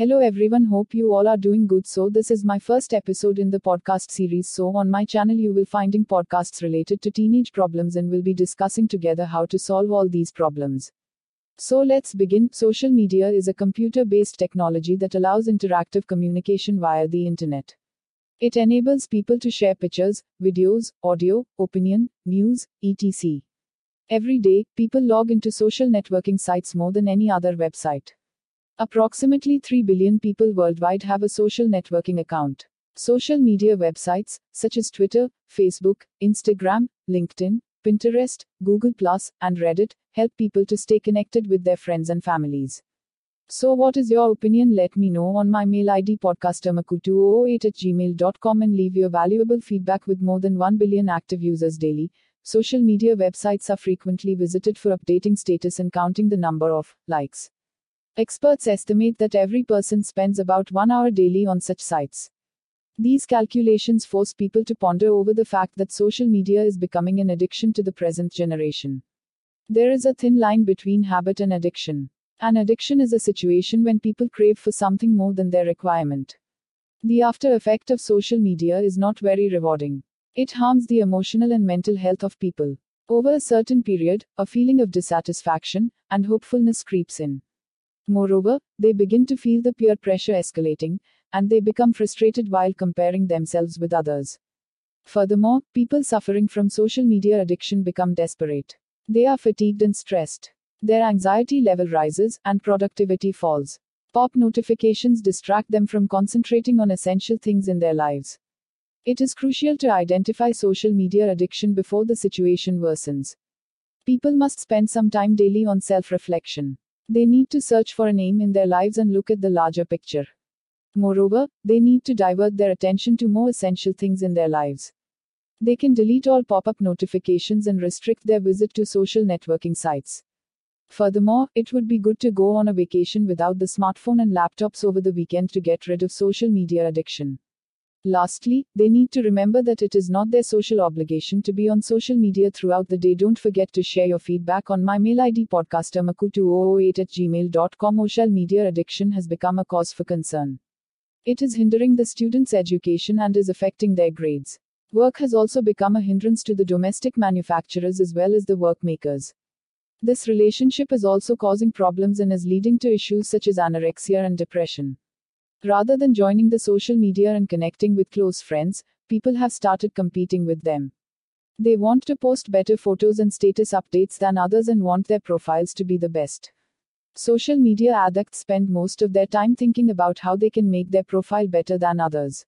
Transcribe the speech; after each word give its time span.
Hello 0.00 0.18
everyone, 0.18 0.64
hope 0.64 0.94
you 0.94 1.12
all 1.14 1.28
are 1.28 1.36
doing 1.36 1.66
good. 1.66 1.86
So 1.86 2.08
this 2.08 2.30
is 2.30 2.42
my 2.42 2.58
first 2.58 2.94
episode 2.94 3.38
in 3.38 3.50
the 3.50 3.60
podcast 3.60 4.10
series. 4.10 4.48
So 4.48 4.74
on 4.74 4.90
my 4.90 5.04
channel 5.04 5.36
you 5.36 5.52
will 5.52 5.66
finding 5.66 6.06
podcasts 6.06 6.62
related 6.62 7.02
to 7.02 7.10
teenage 7.10 7.52
problems 7.52 7.96
and 7.96 8.10
we'll 8.10 8.22
be 8.22 8.32
discussing 8.32 8.88
together 8.88 9.26
how 9.26 9.44
to 9.44 9.58
solve 9.58 9.92
all 9.92 10.08
these 10.08 10.32
problems. 10.32 10.90
So 11.58 11.80
let's 11.80 12.14
begin. 12.14 12.48
Social 12.50 12.88
media 12.88 13.28
is 13.28 13.46
a 13.46 13.52
computer 13.52 14.06
based 14.06 14.38
technology 14.38 14.96
that 14.96 15.16
allows 15.16 15.48
interactive 15.48 16.06
communication 16.06 16.80
via 16.80 17.06
the 17.06 17.26
internet. 17.26 17.76
It 18.40 18.56
enables 18.56 19.06
people 19.06 19.38
to 19.38 19.50
share 19.50 19.74
pictures, 19.74 20.22
videos, 20.42 20.92
audio, 21.04 21.44
opinion, 21.58 22.08
news, 22.24 22.66
etc. 22.82 23.42
Every 24.08 24.38
day, 24.38 24.64
people 24.78 25.02
log 25.02 25.30
into 25.30 25.52
social 25.52 25.90
networking 25.90 26.40
sites 26.40 26.74
more 26.74 26.90
than 26.90 27.06
any 27.06 27.30
other 27.30 27.54
website. 27.54 28.12
Approximately 28.82 29.58
3 29.58 29.82
billion 29.82 30.18
people 30.18 30.54
worldwide 30.54 31.02
have 31.02 31.22
a 31.22 31.28
social 31.28 31.66
networking 31.68 32.18
account. 32.18 32.66
Social 32.96 33.36
media 33.36 33.76
websites, 33.76 34.38
such 34.52 34.78
as 34.78 34.90
Twitter, 34.90 35.28
Facebook, 35.54 36.04
Instagram, 36.22 36.88
LinkedIn, 37.06 37.60
Pinterest, 37.84 38.42
Google, 38.64 38.92
and 39.42 39.58
Reddit, 39.58 39.92
help 40.12 40.32
people 40.38 40.64
to 40.64 40.78
stay 40.78 40.98
connected 40.98 41.46
with 41.46 41.62
their 41.62 41.76
friends 41.76 42.08
and 42.08 42.24
families. 42.24 42.82
So, 43.50 43.74
what 43.74 43.98
is 43.98 44.10
your 44.10 44.32
opinion? 44.32 44.74
Let 44.74 44.96
me 44.96 45.10
know 45.10 45.36
on 45.36 45.50
my 45.50 45.66
mail 45.66 45.90
ID 45.90 46.16
podcastermaku2008 46.16 47.66
at 47.66 47.74
gmail.com 47.74 48.62
and 48.62 48.74
leave 48.74 48.96
your 48.96 49.10
valuable 49.10 49.60
feedback 49.60 50.06
with 50.06 50.22
more 50.22 50.40
than 50.40 50.56
1 50.56 50.78
billion 50.78 51.10
active 51.10 51.42
users 51.42 51.76
daily. 51.76 52.10
Social 52.44 52.80
media 52.80 53.14
websites 53.14 53.68
are 53.68 53.76
frequently 53.76 54.34
visited 54.34 54.78
for 54.78 54.96
updating 54.96 55.36
status 55.36 55.80
and 55.80 55.92
counting 55.92 56.30
the 56.30 56.38
number 56.38 56.72
of 56.72 56.96
likes. 57.06 57.50
Experts 58.16 58.66
estimate 58.66 59.18
that 59.18 59.36
every 59.36 59.62
person 59.62 60.02
spends 60.02 60.40
about 60.40 60.72
one 60.72 60.90
hour 60.90 61.10
daily 61.10 61.46
on 61.46 61.60
such 61.60 61.80
sites. 61.80 62.28
These 62.98 63.24
calculations 63.24 64.04
force 64.04 64.34
people 64.34 64.64
to 64.64 64.74
ponder 64.74 65.08
over 65.08 65.32
the 65.32 65.44
fact 65.44 65.76
that 65.76 65.92
social 65.92 66.26
media 66.26 66.62
is 66.62 66.76
becoming 66.76 67.20
an 67.20 67.30
addiction 67.30 67.72
to 67.74 67.82
the 67.84 67.92
present 67.92 68.32
generation. 68.32 69.02
There 69.68 69.92
is 69.92 70.04
a 70.04 70.12
thin 70.12 70.38
line 70.38 70.64
between 70.64 71.04
habit 71.04 71.38
and 71.38 71.52
addiction. 71.52 72.10
An 72.40 72.56
addiction 72.56 73.00
is 73.00 73.12
a 73.12 73.20
situation 73.20 73.84
when 73.84 74.00
people 74.00 74.28
crave 74.28 74.58
for 74.58 74.72
something 74.72 75.16
more 75.16 75.32
than 75.32 75.50
their 75.50 75.64
requirement. 75.64 76.36
The 77.04 77.22
after 77.22 77.54
effect 77.54 77.92
of 77.92 78.00
social 78.00 78.40
media 78.40 78.80
is 78.80 78.98
not 78.98 79.20
very 79.20 79.48
rewarding. 79.48 80.02
It 80.34 80.50
harms 80.50 80.86
the 80.88 80.98
emotional 80.98 81.52
and 81.52 81.64
mental 81.64 81.96
health 81.96 82.24
of 82.24 82.38
people. 82.40 82.76
Over 83.08 83.34
a 83.34 83.40
certain 83.40 83.84
period, 83.84 84.26
a 84.36 84.46
feeling 84.46 84.80
of 84.80 84.90
dissatisfaction 84.90 85.92
and 86.10 86.26
hopefulness 86.26 86.82
creeps 86.82 87.20
in. 87.20 87.40
Moreover, 88.10 88.58
they 88.76 88.92
begin 88.92 89.24
to 89.26 89.36
feel 89.36 89.62
the 89.62 89.72
peer 89.72 89.94
pressure 89.94 90.32
escalating, 90.32 90.98
and 91.32 91.48
they 91.48 91.60
become 91.60 91.92
frustrated 91.92 92.50
while 92.50 92.74
comparing 92.74 93.28
themselves 93.28 93.78
with 93.78 93.94
others. 93.94 94.36
Furthermore, 95.04 95.60
people 95.74 96.02
suffering 96.02 96.48
from 96.48 96.68
social 96.68 97.04
media 97.04 97.40
addiction 97.40 97.84
become 97.84 98.14
desperate. 98.14 98.76
They 99.06 99.26
are 99.26 99.38
fatigued 99.38 99.82
and 99.82 99.94
stressed. 99.94 100.50
Their 100.82 101.04
anxiety 101.04 101.60
level 101.60 101.86
rises, 101.86 102.40
and 102.44 102.60
productivity 102.60 103.30
falls. 103.30 103.78
Pop 104.12 104.34
notifications 104.34 105.22
distract 105.22 105.70
them 105.70 105.86
from 105.86 106.08
concentrating 106.08 106.80
on 106.80 106.90
essential 106.90 107.36
things 107.36 107.68
in 107.68 107.78
their 107.78 107.94
lives. 107.94 108.40
It 109.04 109.20
is 109.20 109.34
crucial 109.34 109.76
to 109.76 109.92
identify 109.92 110.50
social 110.50 110.92
media 110.92 111.30
addiction 111.30 111.74
before 111.74 112.04
the 112.04 112.16
situation 112.16 112.80
worsens. 112.80 113.36
People 114.04 114.34
must 114.34 114.58
spend 114.58 114.90
some 114.90 115.10
time 115.10 115.36
daily 115.36 115.64
on 115.64 115.80
self 115.80 116.10
reflection. 116.10 116.76
They 117.08 117.26
need 117.26 117.50
to 117.50 117.60
search 117.60 117.94
for 117.94 118.06
an 118.06 118.20
aim 118.20 118.40
in 118.40 118.52
their 118.52 118.66
lives 118.66 118.98
and 118.98 119.12
look 119.12 119.30
at 119.30 119.40
the 119.40 119.50
larger 119.50 119.84
picture. 119.84 120.26
Moreover, 120.94 121.48
they 121.64 121.80
need 121.80 122.04
to 122.04 122.14
divert 122.14 122.56
their 122.56 122.70
attention 122.70 123.16
to 123.18 123.28
more 123.28 123.48
essential 123.48 123.92
things 123.92 124.22
in 124.22 124.34
their 124.34 124.48
lives. 124.48 124.92
They 125.60 125.76
can 125.76 125.94
delete 125.94 126.26
all 126.26 126.42
pop 126.42 126.66
up 126.66 126.80
notifications 126.80 127.66
and 127.66 127.82
restrict 127.82 128.26
their 128.26 128.40
visit 128.40 128.72
to 128.74 128.86
social 128.86 129.24
networking 129.24 129.76
sites. 129.76 130.22
Furthermore, 130.88 131.48
it 131.54 131.72
would 131.72 131.86
be 131.86 131.98
good 131.98 132.18
to 132.20 132.32
go 132.32 132.56
on 132.56 132.66
a 132.66 132.72
vacation 132.72 133.26
without 133.26 133.58
the 133.58 133.66
smartphone 133.66 134.20
and 134.20 134.32
laptops 134.32 134.84
over 134.84 135.00
the 135.00 135.12
weekend 135.12 135.50
to 135.50 135.60
get 135.60 135.86
rid 135.86 136.02
of 136.02 136.10
social 136.10 136.48
media 136.48 136.88
addiction. 136.88 137.38
Lastly, 138.04 138.66
they 138.74 138.88
need 138.88 139.10
to 139.10 139.20
remember 139.20 139.62
that 139.62 139.82
it 139.82 139.94
is 139.94 140.08
not 140.08 140.30
their 140.30 140.42
social 140.42 140.80
obligation 140.80 141.42
to 141.42 141.52
be 141.52 141.68
on 141.68 141.82
social 141.82 142.16
media 142.16 142.50
throughout 142.50 142.88
the 142.88 142.96
day. 142.96 143.14
Don't 143.14 143.38
forget 143.38 143.70
to 143.74 143.82
share 143.82 144.06
your 144.06 144.18
feedback 144.18 144.70
on 144.70 144.82
my 144.82 144.96
mail 144.96 145.20
ID 145.20 145.46
podcastermaku2008 145.48 146.98
at 146.98 147.08
gmail.com. 147.08 147.98
Social 147.98 148.26
media 148.28 148.66
addiction 148.66 149.12
has 149.12 149.26
become 149.26 149.58
a 149.58 149.66
cause 149.66 149.92
for 149.92 150.04
concern. 150.04 150.58
It 151.26 151.42
is 151.42 151.54
hindering 151.54 151.94
the 151.94 152.06
students' 152.06 152.54
education 152.54 153.18
and 153.18 153.36
is 153.36 153.50
affecting 153.50 153.94
their 153.94 154.10
grades. 154.10 154.58
Work 154.94 155.18
has 155.18 155.34
also 155.34 155.60
become 155.60 155.94
a 155.94 156.00
hindrance 156.00 156.42
to 156.44 156.54
the 156.54 156.64
domestic 156.64 157.18
manufacturers 157.18 158.00
as 158.00 158.14
well 158.14 158.34
as 158.34 158.46
the 158.46 158.56
work 158.56 158.82
makers. 158.82 159.34
This 160.00 160.26
relationship 160.26 160.90
is 160.90 161.04
also 161.04 161.36
causing 161.36 161.70
problems 161.70 162.20
and 162.20 162.32
is 162.32 162.46
leading 162.46 162.78
to 162.78 162.94
issues 162.94 163.28
such 163.28 163.46
as 163.46 163.58
anorexia 163.58 164.24
and 164.24 164.38
depression. 164.38 164.96
Rather 165.64 165.96
than 165.96 166.14
joining 166.14 166.48
the 166.48 166.58
social 166.58 166.96
media 166.96 167.34
and 167.34 167.48
connecting 167.48 167.94
with 167.94 168.10
close 168.10 168.40
friends, 168.40 168.82
people 169.08 169.34
have 169.34 169.52
started 169.52 169.94
competing 169.94 170.46
with 170.46 170.62
them. 170.62 170.92
They 171.58 171.76
want 171.76 172.06
to 172.06 172.16
post 172.16 172.50
better 172.50 172.78
photos 172.78 173.18
and 173.18 173.30
status 173.30 173.72
updates 173.72 174.16
than 174.16 174.38
others 174.38 174.68
and 174.68 174.82
want 174.82 175.08
their 175.08 175.20
profiles 175.20 175.74
to 175.74 175.84
be 175.84 175.98
the 175.98 176.08
best. 176.08 176.52
Social 177.14 177.56
media 177.56 177.92
addicts 177.92 178.38
spend 178.38 178.70
most 178.70 179.02
of 179.02 179.12
their 179.12 179.26
time 179.26 179.54
thinking 179.54 179.90
about 179.90 180.20
how 180.20 180.36
they 180.36 180.48
can 180.48 180.70
make 180.70 180.90
their 180.90 181.04
profile 181.04 181.46
better 181.46 181.76
than 181.76 182.00
others. 182.00 182.46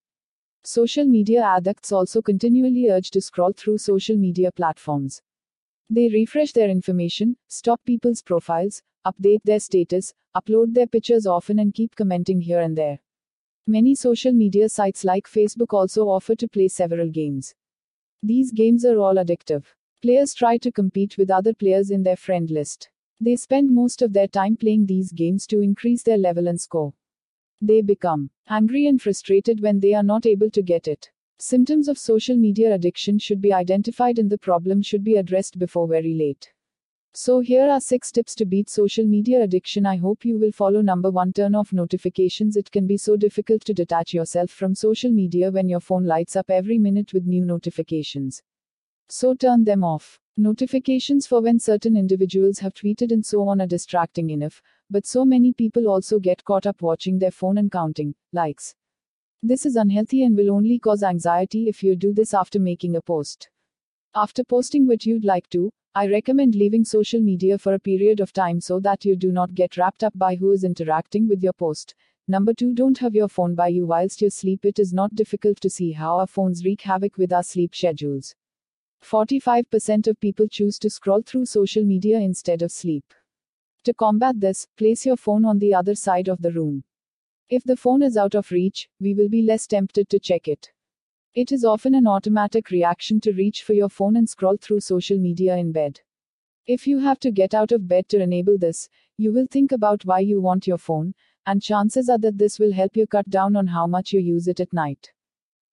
Social 0.65 1.05
media 1.05 1.43
addicts 1.43 1.93
also 1.93 2.23
continually 2.23 2.89
urge 2.89 3.11
to 3.11 3.21
scroll 3.21 3.53
through 3.53 3.77
social 3.77 4.17
media 4.17 4.51
platforms. 4.53 5.21
They 5.91 6.09
refresh 6.09 6.53
their 6.53 6.71
information, 6.71 7.37
stop 7.49 7.85
people's 7.85 8.23
profiles, 8.23 8.83
update 9.07 9.43
their 9.45 9.61
status, 9.61 10.15
upload 10.37 10.75
their 10.75 10.87
pictures 10.87 11.27
often, 11.27 11.59
and 11.59 11.75
keep 11.75 11.95
commenting 11.97 12.41
here 12.41 12.61
and 12.61 12.77
there. 12.77 12.99
Many 13.67 13.95
social 13.95 14.33
media 14.33 14.69
sites 14.69 15.05
like 15.05 15.27
Facebook 15.27 15.73
also 15.73 16.09
offer 16.09 16.35
to 16.35 16.49
play 16.49 16.69
several 16.69 17.09
games. 17.09 17.55
These 18.23 18.53
games 18.53 18.85
are 18.85 18.99
all 18.99 19.15
addictive. 19.15 19.65
Players 20.01 20.35
try 20.35 20.59
to 20.59 20.73
compete 20.73 21.17
with 21.17 21.31
other 21.31 21.55
players 21.55 21.91
in 21.91 22.03
their 22.03 22.17
friend 22.17 22.51
list. 22.51 22.91
They 23.21 23.37
spend 23.37 23.73
most 23.73 24.03
of 24.03 24.13
their 24.13 24.27
time 24.27 24.57
playing 24.57 24.87
these 24.87 25.13
games 25.13 25.47
to 25.47 25.61
increase 25.61 26.03
their 26.03 26.19
level 26.19 26.49
and 26.49 26.61
score. 26.61 26.93
They 27.61 27.83
become 27.83 28.31
angry 28.49 28.89
and 28.89 29.01
frustrated 29.01 29.61
when 29.61 29.79
they 29.79 29.95
are 29.95 30.03
not 30.03 30.27
able 30.27 30.51
to 30.51 30.63
get 30.63 30.89
it. 30.89 31.11
Symptoms 31.39 31.87
of 31.87 31.99
social 31.99 32.37
media 32.37 32.75
addiction 32.75 33.19
should 33.19 33.41
be 33.41 33.53
identified 33.53 34.19
and 34.19 34.29
the 34.29 34.39
problem 34.39 34.83
should 34.83 35.05
be 35.05 35.17
addressed 35.17 35.59
before 35.59 35.87
very 35.87 36.15
late. 36.15 36.53
So 37.15 37.41
here 37.41 37.69
are 37.69 37.79
6 37.79 38.11
tips 38.11 38.35
to 38.37 38.47
beat 38.47 38.71
social 38.71 39.05
media 39.05 39.43
addiction. 39.43 39.85
I 39.85 39.97
hope 39.97 40.25
you 40.25 40.39
will 40.39 40.51
follow 40.51 40.81
number 40.81 41.11
1 41.11 41.35
turn 41.35 41.55
off 41.55 41.71
notifications. 41.71 42.57
It 42.57 42.73
can 42.73 42.87
be 42.87 42.97
so 42.97 43.17
difficult 43.17 43.67
to 43.67 43.75
detach 43.75 44.15
yourself 44.15 44.51
from 44.51 44.75
social 44.75 45.11
media 45.11 45.51
when 45.51 45.69
your 45.69 45.81
phone 45.81 46.07
lights 46.07 46.37
up 46.37 46.49
every 46.49 46.79
minute 46.79 47.13
with 47.13 47.27
new 47.27 47.45
notifications. 47.45 48.43
So 49.11 49.35
turn 49.35 49.65
them 49.65 49.85
off. 49.85 50.19
Notifications 50.39 51.27
for 51.27 51.43
when 51.43 51.59
certain 51.59 51.99
individuals 51.99 52.61
have 52.61 52.73
tweeted 52.73 53.13
and 53.13 53.27
so 53.27 53.47
on 53.47 53.61
are 53.61 53.67
distracting 53.67 54.31
enough, 54.31 54.63
but 54.89 55.05
so 55.05 55.27
many 55.27 55.53
people 55.53 55.89
also 55.89 56.19
get 56.19 56.43
caught 56.45 56.67
up 56.67 56.81
watching 56.81 57.19
their 57.19 57.31
phone 57.31 57.59
and 57.59 57.71
counting 57.71 58.15
likes. 58.33 58.75
This 59.43 59.67
is 59.67 59.77
unhealthy 59.77 60.23
and 60.23 60.35
will 60.35 60.51
only 60.51 60.79
cause 60.79 61.03
anxiety 61.03 61.69
if 61.69 61.83
you 61.83 61.95
do 61.95 62.15
this 62.15 62.33
after 62.33 62.59
making 62.59 62.97
a 62.97 63.03
post. 63.03 63.51
After 64.15 64.45
posting 64.45 64.87
what 64.87 65.05
you'd 65.05 65.27
like 65.27 65.51
to, 65.51 65.71
I 65.95 66.07
recommend 66.07 66.55
leaving 66.55 66.87
social 66.87 67.21
media 67.21 67.59
for 67.59 67.75
a 67.75 67.79
period 67.79 68.21
of 68.21 68.33
time 68.33 68.63
so 68.63 68.81
that 68.81 69.05
you 69.05 69.15
do 69.15 69.31
not 69.31 69.53
get 69.53 69.77
wrapped 69.77 70.03
up 70.03 70.17
by 70.17 70.37
who 70.37 70.53
is 70.53 70.65
interacting 70.65 71.29
with 71.29 71.43
your 71.43 71.53
post. 71.53 71.95
Number 72.27 72.55
2 72.55 72.73
Don't 72.73 72.97
have 72.97 73.15
your 73.15 73.29
phone 73.29 73.55
by 73.55 73.69
you 73.69 73.85
whilst 73.85 74.23
you 74.23 74.31
sleep. 74.31 74.65
It 74.65 74.79
is 74.79 74.95
not 74.95 75.15
difficult 75.15 75.61
to 75.61 75.69
see 75.69 75.93
how 75.93 76.19
our 76.19 76.27
phones 76.27 76.65
wreak 76.65 76.81
havoc 76.81 77.19
with 77.19 77.31
our 77.31 77.43
sleep 77.43 77.75
schedules. 77.75 78.35
45% 79.05 80.07
of 80.07 80.19
people 80.19 80.49
choose 80.49 80.79
to 80.79 80.89
scroll 80.89 81.21
through 81.21 81.45
social 81.45 81.85
media 81.85 82.19
instead 82.21 82.63
of 82.63 82.73
sleep. 82.73 83.05
To 83.85 83.93
combat 83.93 84.41
this, 84.41 84.67
place 84.79 85.05
your 85.05 85.19
phone 85.19 85.45
on 85.45 85.59
the 85.59 85.75
other 85.75 85.95
side 85.95 86.29
of 86.29 86.41
the 86.41 86.53
room. 86.53 86.85
If 87.51 87.65
the 87.65 87.77
phone 87.77 88.03
is 88.03 88.17
out 88.17 88.35
of 88.35 88.51
reach, 88.51 88.89
we 88.99 89.13
will 89.13 89.29
be 89.29 89.43
less 89.43 89.67
tempted 89.67 90.09
to 90.09 90.19
check 90.19 90.49
it. 90.49 90.73
It 91.35 91.51
is 91.51 91.65
often 91.65 91.95
an 91.95 92.07
automatic 92.07 92.69
reaction 92.69 93.19
to 93.21 93.33
reach 93.33 93.63
for 93.63 93.73
your 93.73 93.89
phone 93.89 94.17
and 94.17 94.29
scroll 94.29 94.59
through 94.61 94.81
social 94.81 95.17
media 95.17 95.57
in 95.57 95.73
bed. 95.73 95.99
If 96.67 96.87
you 96.87 96.99
have 96.99 97.19
to 97.21 97.31
get 97.31 97.55
out 97.55 97.73
of 97.73 97.89
bed 97.89 98.07
to 98.11 98.21
enable 98.21 98.59
this, 98.59 98.91
you 99.17 99.33
will 99.33 99.47
think 99.51 99.73
about 99.73 100.05
why 100.05 100.19
you 100.19 100.43
want 100.43 100.67
your 100.67 100.77
phone, 100.77 101.15
and 101.47 101.63
chances 101.63 102.11
are 102.11 102.19
that 102.19 102.37
this 102.37 102.59
will 102.59 102.75
help 102.75 102.99
you 102.99 103.07
cut 103.07 103.31
down 103.31 103.57
on 103.57 103.67
how 103.67 103.87
much 103.87 104.13
you 104.13 104.21
use 104.21 104.47
it 104.47 104.61
at 104.61 104.75
night. 104.75 105.11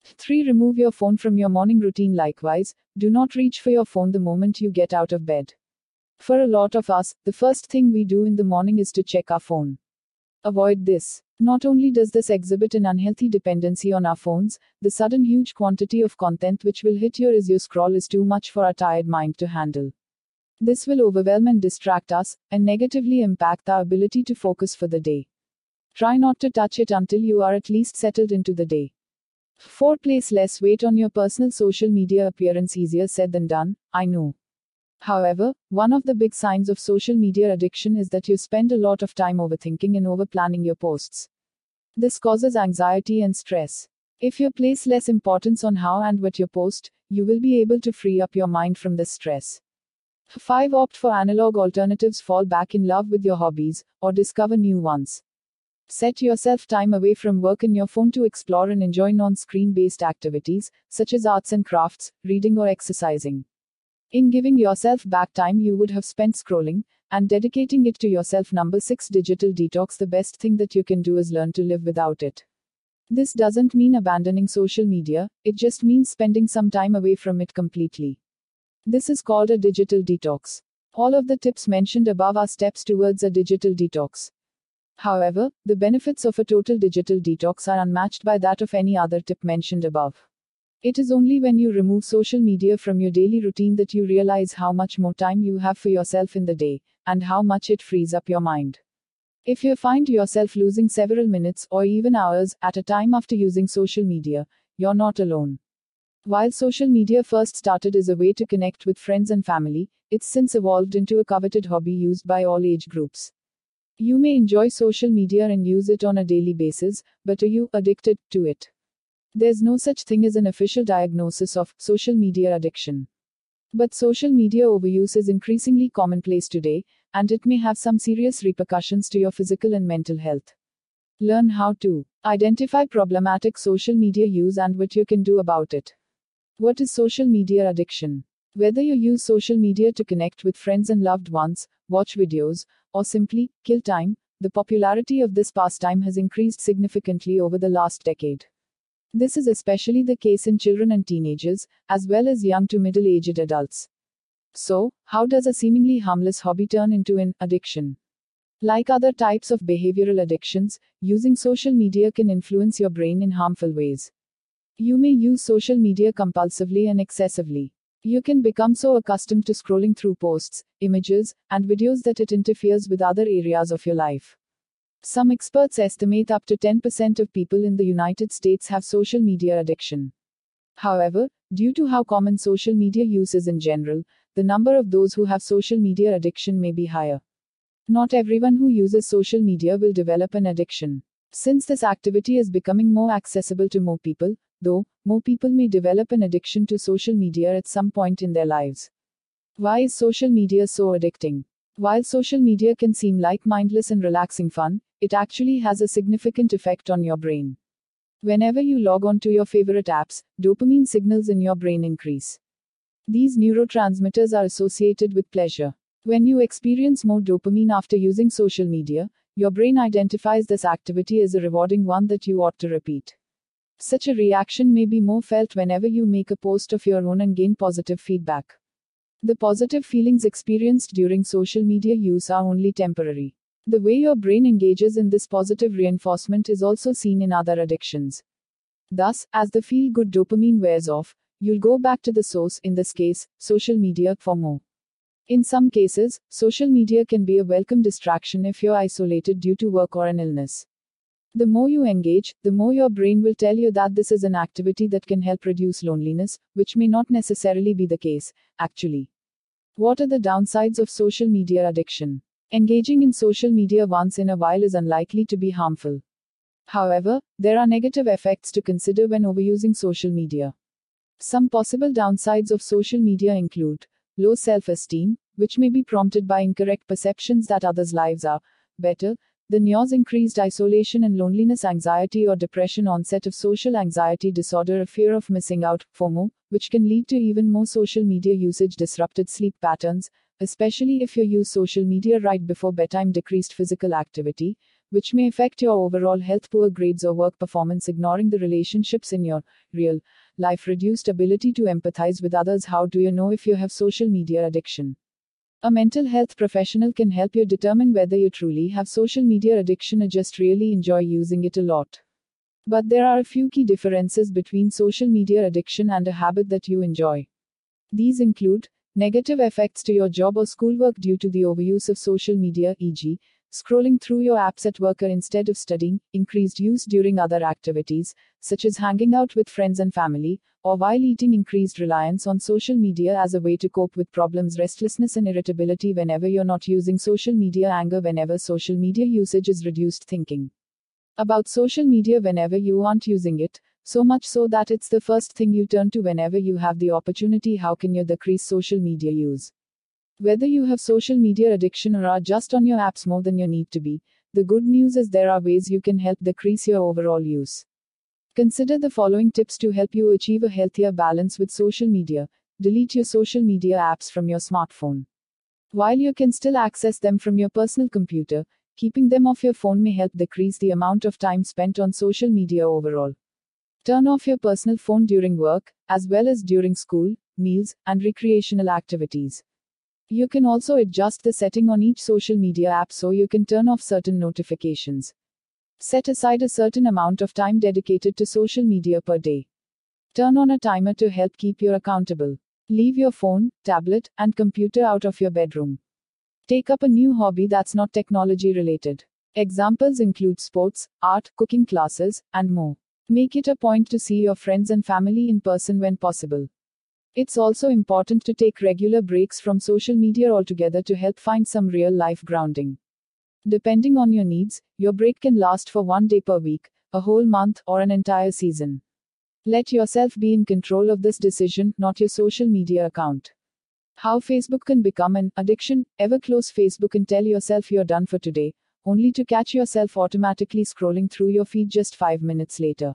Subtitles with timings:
[0.06, 0.44] 3.
[0.44, 2.16] Remove your phone from your morning routine.
[2.16, 5.54] Likewise, do not reach for your phone the moment you get out of bed.
[6.20, 9.04] For a lot of us, the first thing we do in the morning is to
[9.04, 9.78] check our phone.
[10.46, 11.22] Avoid this.
[11.42, 16.02] Not only does this exhibit an unhealthy dependency on our phones, the sudden huge quantity
[16.02, 19.08] of content which will hit your as you scroll is too much for our tired
[19.08, 19.92] mind to handle.
[20.62, 25.00] This will overwhelm and distract us, and negatively impact our ability to focus for the
[25.00, 25.28] day.
[25.94, 28.94] Try not to touch it until you are at least settled into the day.
[29.58, 29.98] 4.
[29.98, 32.78] Place less weight on your personal social media appearance.
[32.78, 34.36] Easier said than done, I know.
[35.02, 38.78] However, one of the big signs of social media addiction is that you spend a
[38.78, 41.30] lot of time overthinking and overplanning your posts.
[41.96, 43.88] This causes anxiety and stress.
[44.20, 47.80] If you place less importance on how and what you post, you will be able
[47.82, 49.62] to free up your mind from this stress.
[50.28, 50.74] 5.
[50.74, 52.22] Opt for analog alternatives.
[52.22, 55.24] Fall back in love with your hobbies, or discover new ones.
[55.88, 59.72] Set yourself time away from work and your phone to explore and enjoy non screen
[59.74, 63.44] based activities, such as arts and crafts, reading, or exercising.
[64.12, 68.52] In giving yourself back time you would have spent scrolling, and dedicating it to yourself.
[68.52, 71.84] Number 6 Digital detox The best thing that you can do is learn to live
[71.84, 72.44] without it.
[73.12, 77.54] This doesn't mean abandoning social media, it just means spending some time away from it
[77.54, 78.18] completely.
[78.84, 80.64] This is called a digital detox.
[80.96, 84.32] All of the tips mentioned above are steps towards a digital detox.
[84.98, 89.22] However, the benefits of a total digital detox are unmatched by that of any other
[89.22, 90.16] tip mentioned above.
[90.82, 94.54] It is only when you remove social media from your daily routine that you realize
[94.54, 97.82] how much more time you have for yourself in the day, and how much it
[97.82, 98.80] frees up your mind.
[99.46, 103.68] If you find yourself losing several minutes or even hours at a time after using
[103.68, 104.48] social media,
[104.78, 105.60] you're not alone.
[106.24, 110.28] While social media first started as a way to connect with friends and family, it's
[110.28, 113.34] since evolved into a coveted hobby used by all age groups.
[113.98, 117.70] You may enjoy social media and use it on a daily basis, but are you
[117.74, 118.70] addicted to it?
[119.36, 123.08] There's no such thing as an official diagnosis of social media addiction.
[123.74, 126.84] But social media overuse is increasingly commonplace today,
[127.14, 130.56] and it may have some serious repercussions to your physical and mental health.
[131.20, 135.94] Learn how to identify problematic social media use and what you can do about it.
[136.58, 138.24] What is social media addiction?
[138.56, 143.06] Whether you use social media to connect with friends and loved ones, watch videos, or
[143.06, 148.48] simply kill time, the popularity of this pastime has increased significantly over the last decade.
[149.14, 153.08] This is especially the case in children and teenagers, as well as young to middle
[153.08, 153.90] aged adults.
[154.54, 157.98] So, how does a seemingly harmless hobby turn into an addiction?
[158.62, 163.72] Like other types of behavioral addictions, using social media can influence your brain in harmful
[163.72, 164.12] ways.
[164.78, 167.74] You may use social media compulsively and excessively.
[168.04, 172.88] You can become so accustomed to scrolling through posts, images, and videos that it interferes
[172.88, 174.38] with other areas of your life.
[175.02, 179.58] Some experts estimate up to 10% of people in the United States have social media
[179.58, 180.12] addiction.
[180.76, 184.04] However, due to how common social media use is in general,
[184.36, 187.22] the number of those who have social media addiction may be higher.
[187.88, 191.02] Not everyone who uses social media will develop an addiction.
[191.32, 196.12] Since this activity is becoming more accessible to more people, though, more people may develop
[196.12, 198.90] an addiction to social media at some point in their lives.
[199.56, 201.46] Why is social media so addicting?
[201.80, 206.52] While social media can seem like mindless and relaxing fun, it actually has a significant
[206.52, 207.56] effect on your brain.
[208.20, 212.38] Whenever you log on to your favorite apps, dopamine signals in your brain increase.
[213.08, 215.74] These neurotransmitters are associated with pleasure.
[216.04, 221.34] When you experience more dopamine after using social media, your brain identifies this activity as
[221.34, 223.16] a rewarding one that you ought to repeat.
[223.78, 227.22] Such a reaction may be more felt whenever you make a post of your own
[227.22, 228.56] and gain positive feedback.
[229.22, 233.36] The positive feelings experienced during social media use are only temporary.
[233.68, 238.24] The way your brain engages in this positive reinforcement is also seen in other addictions.
[238.90, 242.76] Thus, as the feel good dopamine wears off, you'll go back to the source, in
[242.76, 244.62] this case, social media, for more.
[245.28, 249.70] In some cases, social media can be a welcome distraction if you're isolated due to
[249.70, 250.66] work or an illness.
[251.36, 254.36] The more you engage, the more your brain will tell you that this is an
[254.36, 259.10] activity that can help reduce loneliness, which may not necessarily be the case, actually.
[259.76, 262.22] What are the downsides of social media addiction?
[262.52, 266.02] Engaging in social media once in a while is unlikely to be harmful.
[266.66, 270.56] However, there are negative effects to consider when overusing social media.
[271.20, 273.86] Some possible downsides of social media include
[274.18, 278.42] low self esteem, which may be prompted by incorrect perceptions that others' lives are
[278.80, 279.16] better,
[279.52, 284.86] the NIOS increased isolation and loneliness, anxiety or depression, onset of social anxiety disorder, a
[284.86, 289.28] fear of missing out, FOMO, which can lead to even more social media usage, disrupted
[289.28, 294.56] sleep patterns, especially if you use social media right before bedtime, decreased physical activity,
[294.92, 299.26] which may affect your overall health, poor grades or work performance, ignoring the relationships in
[299.26, 300.00] your real
[300.38, 302.66] life, reduced ability to empathize with others.
[302.66, 304.96] How do you know if you have social media addiction?
[305.62, 310.02] A mental health professional can help you determine whether you truly have social media addiction
[310.02, 312.00] or just really enjoy using it a lot.
[312.66, 316.70] But there are a few key differences between social media addiction and a habit that
[316.70, 317.28] you enjoy.
[317.92, 322.38] These include negative effects to your job or schoolwork due to the overuse of social
[322.38, 323.20] media, e.g.,
[323.52, 328.16] scrolling through your apps at work or instead of studying, increased use during other activities,
[328.40, 332.76] such as hanging out with friends and family, or while eating, increased reliance on social
[332.76, 336.98] media as a way to cope with problems, restlessness, and irritability whenever you're not using
[336.98, 340.52] social media, anger whenever social media usage is reduced, thinking
[341.18, 345.34] about social media whenever you aren't using it, so much so that it's the first
[345.34, 347.56] thing you turn to whenever you have the opportunity.
[347.56, 349.52] How can you decrease social media use?
[350.20, 353.48] Whether you have social media addiction or are just on your apps more than you
[353.48, 354.02] need to be,
[354.34, 357.66] the good news is there are ways you can help decrease your overall use.
[358.40, 362.26] Consider the following tips to help you achieve a healthier balance with social media.
[362.62, 365.06] Delete your social media apps from your smartphone.
[365.72, 368.46] While you can still access them from your personal computer,
[368.78, 372.30] Keeping them off your phone may help decrease the amount of time spent on social
[372.30, 373.12] media overall.
[373.84, 378.70] Turn off your personal phone during work, as well as during school, meals, and recreational
[378.70, 379.44] activities.
[380.08, 383.68] You can also adjust the setting on each social media app so you can turn
[383.68, 385.14] off certain notifications.
[385.82, 389.48] Set aside a certain amount of time dedicated to social media per day.
[390.14, 392.38] Turn on a timer to help keep you accountable.
[392.68, 395.80] Leave your phone, tablet, and computer out of your bedroom.
[396.50, 399.06] Take up a new hobby that's not technology related.
[399.36, 402.76] Examples include sports, art, cooking classes, and more.
[403.08, 406.50] Make it a point to see your friends and family in person when possible.
[407.16, 411.68] It's also important to take regular breaks from social media altogether to help find some
[411.70, 412.78] real life grounding.
[413.48, 417.26] Depending on your needs, your break can last for one day per week, a whole
[417.26, 418.82] month, or an entire season.
[419.46, 423.32] Let yourself be in control of this decision, not your social media account.
[423.96, 425.86] How Facebook can become an addiction.
[426.00, 428.54] Ever close Facebook and tell yourself you're done for today,
[428.86, 432.94] only to catch yourself automatically scrolling through your feed just five minutes later.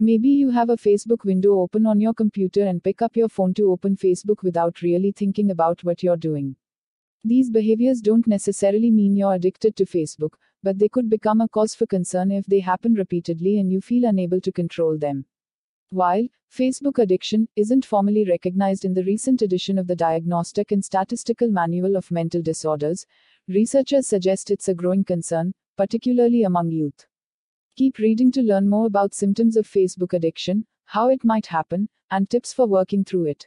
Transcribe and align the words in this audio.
Maybe 0.00 0.28
you 0.28 0.50
have 0.50 0.70
a 0.70 0.76
Facebook 0.76 1.24
window 1.24 1.60
open 1.60 1.86
on 1.86 2.00
your 2.00 2.14
computer 2.14 2.66
and 2.66 2.82
pick 2.82 3.02
up 3.02 3.16
your 3.16 3.28
phone 3.28 3.54
to 3.54 3.70
open 3.70 3.96
Facebook 3.96 4.42
without 4.42 4.82
really 4.82 5.12
thinking 5.12 5.50
about 5.50 5.84
what 5.84 6.02
you're 6.02 6.16
doing. 6.16 6.56
These 7.24 7.50
behaviors 7.50 8.00
don't 8.00 8.26
necessarily 8.26 8.90
mean 8.90 9.16
you're 9.16 9.34
addicted 9.34 9.76
to 9.76 9.84
Facebook, 9.84 10.34
but 10.62 10.78
they 10.78 10.88
could 10.88 11.10
become 11.10 11.40
a 11.40 11.48
cause 11.48 11.74
for 11.74 11.86
concern 11.86 12.30
if 12.30 12.46
they 12.46 12.60
happen 12.60 12.94
repeatedly 12.94 13.58
and 13.58 13.70
you 13.70 13.80
feel 13.80 14.04
unable 14.04 14.40
to 14.40 14.52
control 14.52 14.98
them. 14.98 15.24
While 15.90 16.26
Facebook 16.50 16.98
addiction 16.98 17.48
isn't 17.54 17.84
formally 17.84 18.24
recognized 18.24 18.84
in 18.84 18.94
the 18.94 19.04
recent 19.04 19.42
edition 19.42 19.78
of 19.78 19.86
the 19.86 19.94
Diagnostic 19.94 20.72
and 20.72 20.84
Statistical 20.84 21.50
Manual 21.50 21.96
of 21.96 22.10
Mental 22.10 22.42
Disorders, 22.42 23.06
researchers 23.46 24.08
suggest 24.08 24.50
it's 24.50 24.68
a 24.68 24.74
growing 24.74 25.04
concern, 25.04 25.54
particularly 25.76 26.42
among 26.42 26.70
youth. 26.70 27.06
Keep 27.76 27.98
reading 27.98 28.32
to 28.32 28.42
learn 28.42 28.68
more 28.68 28.86
about 28.86 29.14
symptoms 29.14 29.56
of 29.56 29.68
Facebook 29.68 30.12
addiction, 30.12 30.66
how 30.86 31.08
it 31.08 31.24
might 31.24 31.46
happen, 31.46 31.88
and 32.10 32.30
tips 32.30 32.52
for 32.52 32.66
working 32.66 33.04
through 33.04 33.26
it. 33.26 33.46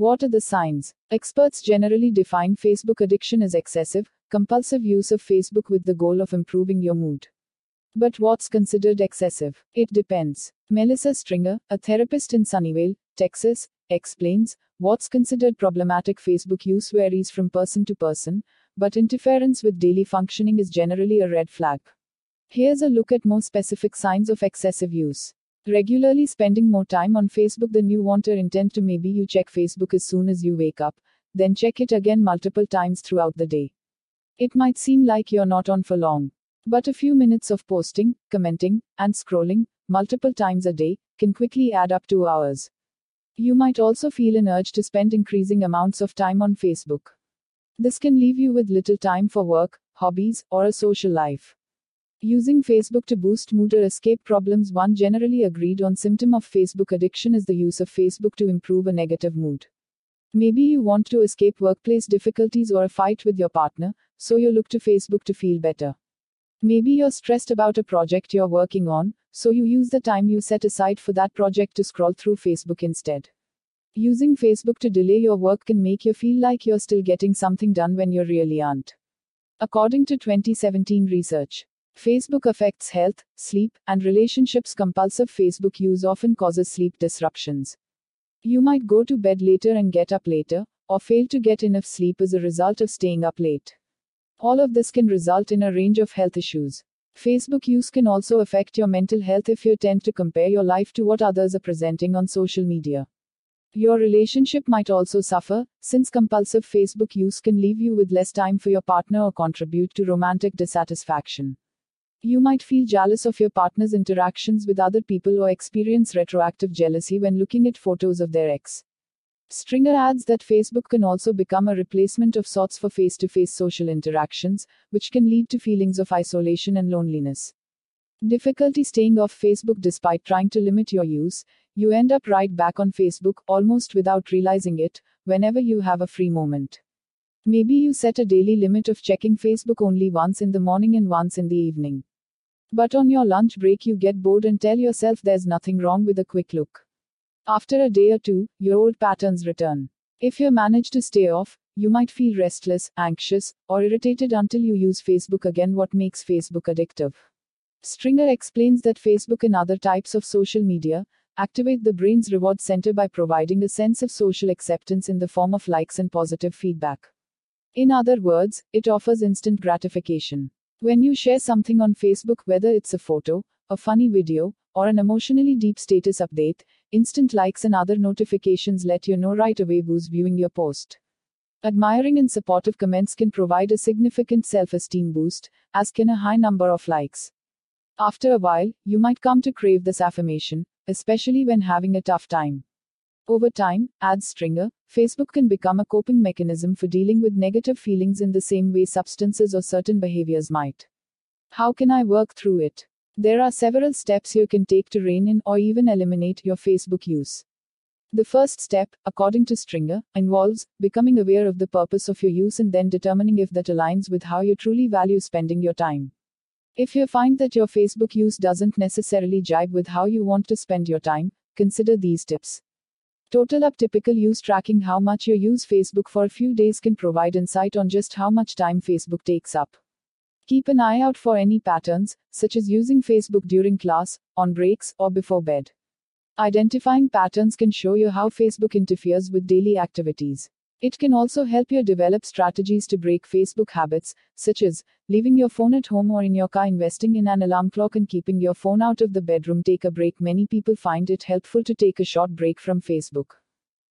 What 0.00 0.22
are 0.22 0.30
the 0.30 0.40
signs? 0.40 0.94
Experts 1.10 1.60
generally 1.60 2.10
define 2.10 2.56
Facebook 2.56 3.02
addiction 3.02 3.42
as 3.42 3.54
excessive, 3.54 4.10
compulsive 4.30 4.82
use 4.82 5.12
of 5.12 5.22
Facebook 5.22 5.68
with 5.68 5.84
the 5.84 5.92
goal 5.92 6.22
of 6.22 6.32
improving 6.32 6.80
your 6.80 6.94
mood. 6.94 7.28
But 7.94 8.18
what's 8.18 8.48
considered 8.48 9.02
excessive? 9.02 9.62
It 9.74 9.92
depends. 9.92 10.54
Melissa 10.70 11.12
Stringer, 11.12 11.58
a 11.68 11.76
therapist 11.76 12.32
in 12.32 12.44
Sunnyvale, 12.44 12.96
Texas, 13.18 13.68
explains 13.90 14.56
what's 14.78 15.06
considered 15.06 15.58
problematic 15.58 16.18
Facebook 16.18 16.64
use 16.64 16.90
varies 16.92 17.30
from 17.30 17.50
person 17.50 17.84
to 17.84 17.94
person, 17.94 18.42
but 18.78 18.96
interference 18.96 19.62
with 19.62 19.78
daily 19.78 20.04
functioning 20.04 20.58
is 20.58 20.70
generally 20.70 21.20
a 21.20 21.28
red 21.28 21.50
flag. 21.50 21.80
Here's 22.48 22.80
a 22.80 22.88
look 22.88 23.12
at 23.12 23.26
more 23.26 23.42
specific 23.42 23.94
signs 23.94 24.30
of 24.30 24.42
excessive 24.42 24.94
use. 24.94 25.34
Regularly 25.66 26.24
spending 26.26 26.70
more 26.70 26.86
time 26.86 27.16
on 27.16 27.28
Facebook 27.28 27.72
than 27.72 27.90
you 27.90 28.02
want 28.02 28.28
or 28.28 28.34
intend 28.34 28.72
to. 28.74 28.80
Maybe 28.80 29.10
you 29.10 29.26
check 29.26 29.50
Facebook 29.50 29.92
as 29.92 30.04
soon 30.04 30.28
as 30.28 30.42
you 30.42 30.56
wake 30.56 30.80
up, 30.80 30.94
then 31.34 31.54
check 31.54 31.80
it 31.80 31.92
again 31.92 32.24
multiple 32.24 32.66
times 32.66 33.02
throughout 33.02 33.36
the 33.36 33.46
day. 33.46 33.70
It 34.38 34.54
might 34.54 34.78
seem 34.78 35.04
like 35.04 35.30
you're 35.30 35.44
not 35.44 35.68
on 35.68 35.82
for 35.82 35.96
long. 35.96 36.30
But 36.66 36.88
a 36.88 36.94
few 36.94 37.14
minutes 37.14 37.50
of 37.50 37.66
posting, 37.66 38.14
commenting, 38.30 38.82
and 38.98 39.12
scrolling, 39.12 39.66
multiple 39.88 40.32
times 40.32 40.66
a 40.66 40.72
day, 40.72 40.98
can 41.18 41.34
quickly 41.34 41.72
add 41.72 41.92
up 41.92 42.06
to 42.06 42.26
hours. 42.26 42.70
You 43.36 43.54
might 43.54 43.78
also 43.78 44.10
feel 44.10 44.36
an 44.36 44.48
urge 44.48 44.72
to 44.72 44.82
spend 44.82 45.14
increasing 45.14 45.64
amounts 45.64 46.00
of 46.00 46.14
time 46.14 46.42
on 46.42 46.56
Facebook. 46.56 47.08
This 47.78 47.98
can 47.98 48.18
leave 48.18 48.38
you 48.38 48.52
with 48.52 48.70
little 48.70 48.96
time 48.96 49.28
for 49.28 49.42
work, 49.42 49.80
hobbies, 49.92 50.44
or 50.50 50.64
a 50.64 50.72
social 50.72 51.10
life. 51.10 51.56
Using 52.22 52.62
Facebook 52.62 53.06
to 53.06 53.16
boost 53.16 53.54
mood 53.54 53.72
or 53.72 53.82
escape 53.82 54.22
problems. 54.24 54.74
One 54.74 54.94
generally 54.94 55.44
agreed 55.44 55.80
on 55.80 55.96
symptom 55.96 56.34
of 56.34 56.44
Facebook 56.44 56.92
addiction 56.92 57.34
is 57.34 57.46
the 57.46 57.56
use 57.56 57.80
of 57.80 57.88
Facebook 57.88 58.34
to 58.36 58.46
improve 58.46 58.86
a 58.88 58.92
negative 58.92 59.36
mood. 59.36 59.66
Maybe 60.34 60.60
you 60.60 60.82
want 60.82 61.06
to 61.06 61.22
escape 61.22 61.62
workplace 61.62 62.06
difficulties 62.06 62.70
or 62.70 62.84
a 62.84 62.90
fight 62.90 63.24
with 63.24 63.38
your 63.38 63.48
partner, 63.48 63.94
so 64.18 64.36
you 64.36 64.52
look 64.52 64.68
to 64.68 64.78
Facebook 64.78 65.24
to 65.24 65.32
feel 65.32 65.58
better. 65.60 65.94
Maybe 66.60 66.90
you're 66.90 67.10
stressed 67.10 67.52
about 67.52 67.78
a 67.78 67.82
project 67.82 68.34
you're 68.34 68.46
working 68.46 68.86
on, 68.86 69.14
so 69.32 69.48
you 69.48 69.64
use 69.64 69.88
the 69.88 69.98
time 69.98 70.28
you 70.28 70.42
set 70.42 70.66
aside 70.66 71.00
for 71.00 71.14
that 71.14 71.32
project 71.32 71.74
to 71.76 71.84
scroll 71.84 72.12
through 72.12 72.36
Facebook 72.36 72.82
instead. 72.82 73.30
Using 73.94 74.36
Facebook 74.36 74.78
to 74.80 74.90
delay 74.90 75.16
your 75.16 75.36
work 75.36 75.64
can 75.64 75.82
make 75.82 76.04
you 76.04 76.12
feel 76.12 76.38
like 76.38 76.66
you're 76.66 76.80
still 76.80 77.00
getting 77.00 77.32
something 77.32 77.72
done 77.72 77.96
when 77.96 78.12
you 78.12 78.24
really 78.24 78.60
aren't. 78.60 78.94
According 79.58 80.04
to 80.06 80.18
2017 80.18 81.06
research, 81.06 81.66
Facebook 81.96 82.46
affects 82.46 82.90
health, 82.90 83.24
sleep, 83.36 83.78
and 83.86 84.04
relationships. 84.04 84.74
Compulsive 84.74 85.30
Facebook 85.30 85.80
use 85.80 86.04
often 86.04 86.34
causes 86.34 86.70
sleep 86.70 86.94
disruptions. 86.98 87.76
You 88.42 88.60
might 88.60 88.86
go 88.86 89.04
to 89.04 89.18
bed 89.18 89.42
later 89.42 89.72
and 89.72 89.92
get 89.92 90.12
up 90.12 90.26
later, 90.26 90.64
or 90.88 90.98
fail 90.98 91.26
to 91.28 91.38
get 91.38 91.62
enough 91.62 91.84
sleep 91.84 92.20
as 92.20 92.32
a 92.32 92.40
result 92.40 92.80
of 92.80 92.90
staying 92.90 93.22
up 93.24 93.38
late. 93.38 93.76
All 94.38 94.60
of 94.60 94.72
this 94.72 94.90
can 94.90 95.06
result 95.06 95.52
in 95.52 95.62
a 95.62 95.72
range 95.72 95.98
of 95.98 96.12
health 96.12 96.38
issues. 96.38 96.82
Facebook 97.14 97.68
use 97.68 97.90
can 97.90 98.06
also 98.06 98.40
affect 98.40 98.78
your 98.78 98.86
mental 98.86 99.20
health 99.20 99.50
if 99.50 99.66
you 99.66 99.76
tend 99.76 100.02
to 100.04 100.12
compare 100.12 100.48
your 100.48 100.64
life 100.64 100.92
to 100.94 101.04
what 101.04 101.20
others 101.20 101.54
are 101.54 101.60
presenting 101.60 102.16
on 102.16 102.26
social 102.26 102.64
media. 102.64 103.06
Your 103.72 103.98
relationship 103.98 104.66
might 104.66 104.88
also 104.88 105.20
suffer, 105.20 105.66
since 105.80 106.08
compulsive 106.08 106.64
Facebook 106.66 107.14
use 107.14 107.40
can 107.40 107.60
leave 107.60 107.80
you 107.80 107.94
with 107.94 108.10
less 108.10 108.32
time 108.32 108.58
for 108.58 108.70
your 108.70 108.82
partner 108.82 109.22
or 109.22 109.32
contribute 109.32 109.92
to 109.94 110.04
romantic 110.06 110.56
dissatisfaction. 110.56 111.56
You 112.22 112.38
might 112.38 112.62
feel 112.62 112.84
jealous 112.84 113.24
of 113.24 113.40
your 113.40 113.48
partner's 113.48 113.94
interactions 113.94 114.66
with 114.66 114.78
other 114.78 115.00
people 115.00 115.42
or 115.42 115.48
experience 115.48 116.14
retroactive 116.14 116.70
jealousy 116.70 117.18
when 117.18 117.38
looking 117.38 117.66
at 117.66 117.78
photos 117.78 118.20
of 118.20 118.30
their 118.30 118.50
ex. 118.50 118.84
Stringer 119.48 119.94
adds 119.94 120.26
that 120.26 120.42
Facebook 120.42 120.90
can 120.90 121.02
also 121.02 121.32
become 121.32 121.66
a 121.66 121.74
replacement 121.74 122.36
of 122.36 122.46
sorts 122.46 122.76
for 122.76 122.90
face 122.90 123.16
to 123.16 123.26
face 123.26 123.54
social 123.54 123.88
interactions, 123.88 124.66
which 124.90 125.10
can 125.10 125.30
lead 125.30 125.48
to 125.48 125.58
feelings 125.58 125.98
of 125.98 126.12
isolation 126.12 126.76
and 126.76 126.90
loneliness. 126.90 127.54
Difficulty 128.26 128.84
staying 128.84 129.18
off 129.18 129.32
Facebook 129.32 129.80
despite 129.80 130.22
trying 130.22 130.50
to 130.50 130.60
limit 130.60 130.92
your 130.92 131.04
use, 131.04 131.46
you 131.74 131.90
end 131.90 132.12
up 132.12 132.26
right 132.26 132.54
back 132.54 132.78
on 132.78 132.92
Facebook, 132.92 133.38
almost 133.48 133.94
without 133.94 134.30
realizing 134.30 134.78
it, 134.78 135.00
whenever 135.24 135.58
you 135.58 135.80
have 135.80 136.02
a 136.02 136.06
free 136.06 136.28
moment. 136.28 136.80
Maybe 137.46 137.76
you 137.76 137.94
set 137.94 138.18
a 138.18 138.26
daily 138.26 138.56
limit 138.56 138.90
of 138.90 139.00
checking 139.00 139.38
Facebook 139.38 139.80
only 139.80 140.10
once 140.10 140.42
in 140.42 140.52
the 140.52 140.60
morning 140.60 140.96
and 140.96 141.08
once 141.08 141.38
in 141.38 141.48
the 141.48 141.56
evening. 141.56 142.04
But 142.72 142.94
on 142.94 143.10
your 143.10 143.26
lunch 143.26 143.58
break, 143.58 143.84
you 143.84 143.96
get 143.96 144.22
bored 144.22 144.44
and 144.44 144.60
tell 144.60 144.78
yourself 144.78 145.20
there's 145.22 145.46
nothing 145.46 145.78
wrong 145.78 146.04
with 146.04 146.18
a 146.20 146.24
quick 146.24 146.52
look. 146.52 146.86
After 147.46 147.82
a 147.82 147.90
day 147.90 148.12
or 148.12 148.18
two, 148.18 148.46
your 148.58 148.78
old 148.78 148.98
patterns 149.00 149.46
return. 149.46 149.88
If 150.20 150.38
you 150.38 150.50
manage 150.50 150.90
to 150.90 151.02
stay 151.02 151.28
off, 151.28 151.58
you 151.74 151.90
might 151.90 152.10
feel 152.10 152.38
restless, 152.38 152.90
anxious, 152.96 153.54
or 153.68 153.82
irritated 153.82 154.32
until 154.32 154.60
you 154.60 154.74
use 154.74 155.02
Facebook 155.02 155.46
again. 155.46 155.74
What 155.74 155.94
makes 155.94 156.22
Facebook 156.22 156.72
addictive? 156.72 157.14
Stringer 157.82 158.28
explains 158.28 158.82
that 158.82 159.00
Facebook 159.00 159.42
and 159.42 159.56
other 159.56 159.76
types 159.76 160.14
of 160.14 160.24
social 160.24 160.62
media 160.62 161.06
activate 161.38 161.82
the 161.82 161.92
brain's 161.92 162.30
reward 162.30 162.60
center 162.60 162.92
by 162.92 163.08
providing 163.08 163.62
a 163.62 163.68
sense 163.68 164.02
of 164.02 164.10
social 164.10 164.50
acceptance 164.50 165.08
in 165.08 165.18
the 165.18 165.26
form 165.26 165.54
of 165.54 165.66
likes 165.66 165.98
and 165.98 166.12
positive 166.12 166.54
feedback. 166.54 167.08
In 167.74 167.90
other 167.90 168.20
words, 168.20 168.62
it 168.72 168.86
offers 168.86 169.22
instant 169.22 169.60
gratification. 169.60 170.50
When 170.82 171.02
you 171.02 171.14
share 171.14 171.38
something 171.38 171.82
on 171.82 171.94
Facebook, 171.94 172.40
whether 172.46 172.70
it's 172.70 172.94
a 172.94 172.98
photo, 172.98 173.42
a 173.68 173.76
funny 173.76 174.08
video, 174.08 174.54
or 174.74 174.88
an 174.88 174.98
emotionally 174.98 175.54
deep 175.54 175.78
status 175.78 176.20
update, 176.20 176.62
instant 176.90 177.34
likes 177.34 177.66
and 177.66 177.74
other 177.74 177.96
notifications 177.96 178.86
let 178.86 179.06
you 179.06 179.18
know 179.18 179.36
right 179.36 179.60
away 179.60 179.82
who's 179.82 180.08
viewing 180.08 180.38
your 180.38 180.48
post. 180.48 180.98
Admiring 181.62 182.18
and 182.18 182.30
supportive 182.30 182.78
comments 182.78 183.14
can 183.14 183.30
provide 183.30 183.72
a 183.72 183.76
significant 183.76 184.46
self 184.46 184.72
esteem 184.72 185.12
boost, 185.12 185.50
as 185.74 185.90
can 185.90 186.08
a 186.08 186.16
high 186.16 186.36
number 186.36 186.70
of 186.70 186.88
likes. 186.88 187.30
After 187.98 188.32
a 188.32 188.38
while, 188.38 188.72
you 188.86 188.98
might 188.98 189.20
come 189.20 189.42
to 189.42 189.52
crave 189.52 189.84
this 189.84 190.00
affirmation, 190.00 190.64
especially 190.88 191.44
when 191.44 191.60
having 191.60 191.96
a 191.96 192.00
tough 192.00 192.26
time. 192.26 192.64
Over 193.28 193.50
time, 193.50 193.90
adds 194.00 194.28
Stringer, 194.28 194.70
Facebook 194.90 195.28
can 195.32 195.46
become 195.46 195.80
a 195.80 195.84
coping 195.84 196.20
mechanism 196.20 196.74
for 196.74 196.86
dealing 196.86 197.20
with 197.20 197.34
negative 197.36 197.78
feelings 197.78 198.20
in 198.20 198.32
the 198.32 198.40
same 198.40 198.72
way 198.72 198.84
substances 198.84 199.54
or 199.54 199.62
certain 199.62 200.00
behaviors 200.00 200.50
might. 200.50 200.88
How 201.50 201.72
can 201.72 201.90
I 201.90 202.02
work 202.04 202.34
through 202.34 202.60
it? 202.60 202.86
There 203.16 203.40
are 203.40 203.52
several 203.52 203.92
steps 203.92 204.34
you 204.34 204.46
can 204.46 204.64
take 204.64 204.88
to 204.90 205.00
rein 205.00 205.28
in 205.28 205.42
or 205.44 205.58
even 205.58 205.88
eliminate 205.88 206.44
your 206.44 206.56
Facebook 206.56 207.06
use. 207.06 207.44
The 208.12 208.24
first 208.24 208.60
step, 208.60 208.88
according 209.06 209.44
to 209.46 209.56
Stringer, 209.56 210.02
involves 210.16 210.66
becoming 210.80 211.18
aware 211.18 211.46
of 211.46 211.58
the 211.58 211.68
purpose 211.68 212.08
of 212.08 212.20
your 212.22 212.32
use 212.32 212.58
and 212.58 212.72
then 212.72 212.88
determining 212.88 213.38
if 213.38 213.50
that 213.50 213.66
aligns 213.66 214.10
with 214.10 214.24
how 214.24 214.40
you 214.40 214.56
truly 214.56 214.88
value 214.88 215.20
spending 215.20 215.62
your 215.62 215.74
time. 215.74 216.10
If 216.76 216.96
you 216.96 217.06
find 217.06 217.38
that 217.38 217.54
your 217.54 217.66
Facebook 217.66 218.14
use 218.16 218.36
doesn't 218.36 218.78
necessarily 218.78 219.40
jibe 219.40 219.72
with 219.72 219.86
how 219.86 220.06
you 220.06 220.24
want 220.24 220.48
to 220.48 220.56
spend 220.56 220.88
your 220.88 220.98
time, 220.98 221.30
consider 221.54 221.96
these 221.96 222.24
tips. 222.24 222.62
Total 223.30 223.62
up 223.62 223.76
typical 223.76 224.12
use 224.12 224.40
tracking 224.40 224.80
how 224.80 224.98
much 224.98 225.28
you 225.28 225.36
use 225.36 225.64
Facebook 225.64 226.08
for 226.08 226.24
a 226.24 226.28
few 226.28 226.52
days 226.52 226.80
can 226.80 226.96
provide 226.96 227.36
insight 227.36 227.76
on 227.76 227.88
just 227.88 228.14
how 228.14 228.28
much 228.28 228.56
time 228.56 228.80
Facebook 228.80 229.22
takes 229.22 229.54
up. 229.54 229.76
Keep 230.48 230.66
an 230.66 230.80
eye 230.80 231.00
out 231.00 231.16
for 231.16 231.36
any 231.36 231.60
patterns, 231.60 232.16
such 232.32 232.56
as 232.56 232.68
using 232.68 233.00
Facebook 233.00 233.46
during 233.46 233.78
class, 233.78 234.18
on 234.36 234.52
breaks, 234.52 234.94
or 234.98 235.12
before 235.12 235.40
bed. 235.40 235.70
Identifying 236.40 237.08
patterns 237.08 237.54
can 237.54 237.70
show 237.70 237.94
you 237.94 238.10
how 238.10 238.30
Facebook 238.30 238.74
interferes 238.74 239.30
with 239.30 239.46
daily 239.46 239.78
activities. 239.78 240.50
It 240.82 240.98
can 240.98 241.12
also 241.12 241.44
help 241.44 241.70
you 241.70 241.82
develop 241.82 242.24
strategies 242.24 242.86
to 242.86 242.96
break 242.96 243.28
Facebook 243.28 243.70
habits, 243.70 244.14
such 244.34 244.62
as 244.62 244.82
leaving 245.08 245.36
your 245.36 245.50
phone 245.50 245.74
at 245.74 245.88
home 245.88 246.10
or 246.10 246.22
in 246.22 246.34
your 246.34 246.48
car, 246.48 246.66
investing 246.66 247.16
in 247.16 247.28
an 247.28 247.42
alarm 247.42 247.70
clock, 247.70 247.96
and 247.96 248.08
keeping 248.08 248.40
your 248.40 248.54
phone 248.54 248.80
out 248.80 249.02
of 249.02 249.12
the 249.12 249.20
bedroom. 249.20 249.62
Take 249.62 249.84
a 249.84 249.90
break. 249.90 250.18
Many 250.22 250.46
people 250.46 250.74
find 250.74 251.10
it 251.10 251.24
helpful 251.24 251.62
to 251.64 251.74
take 251.74 252.00
a 252.00 252.04
short 252.04 252.30
break 252.30 252.58
from 252.58 252.80
Facebook. 252.80 253.32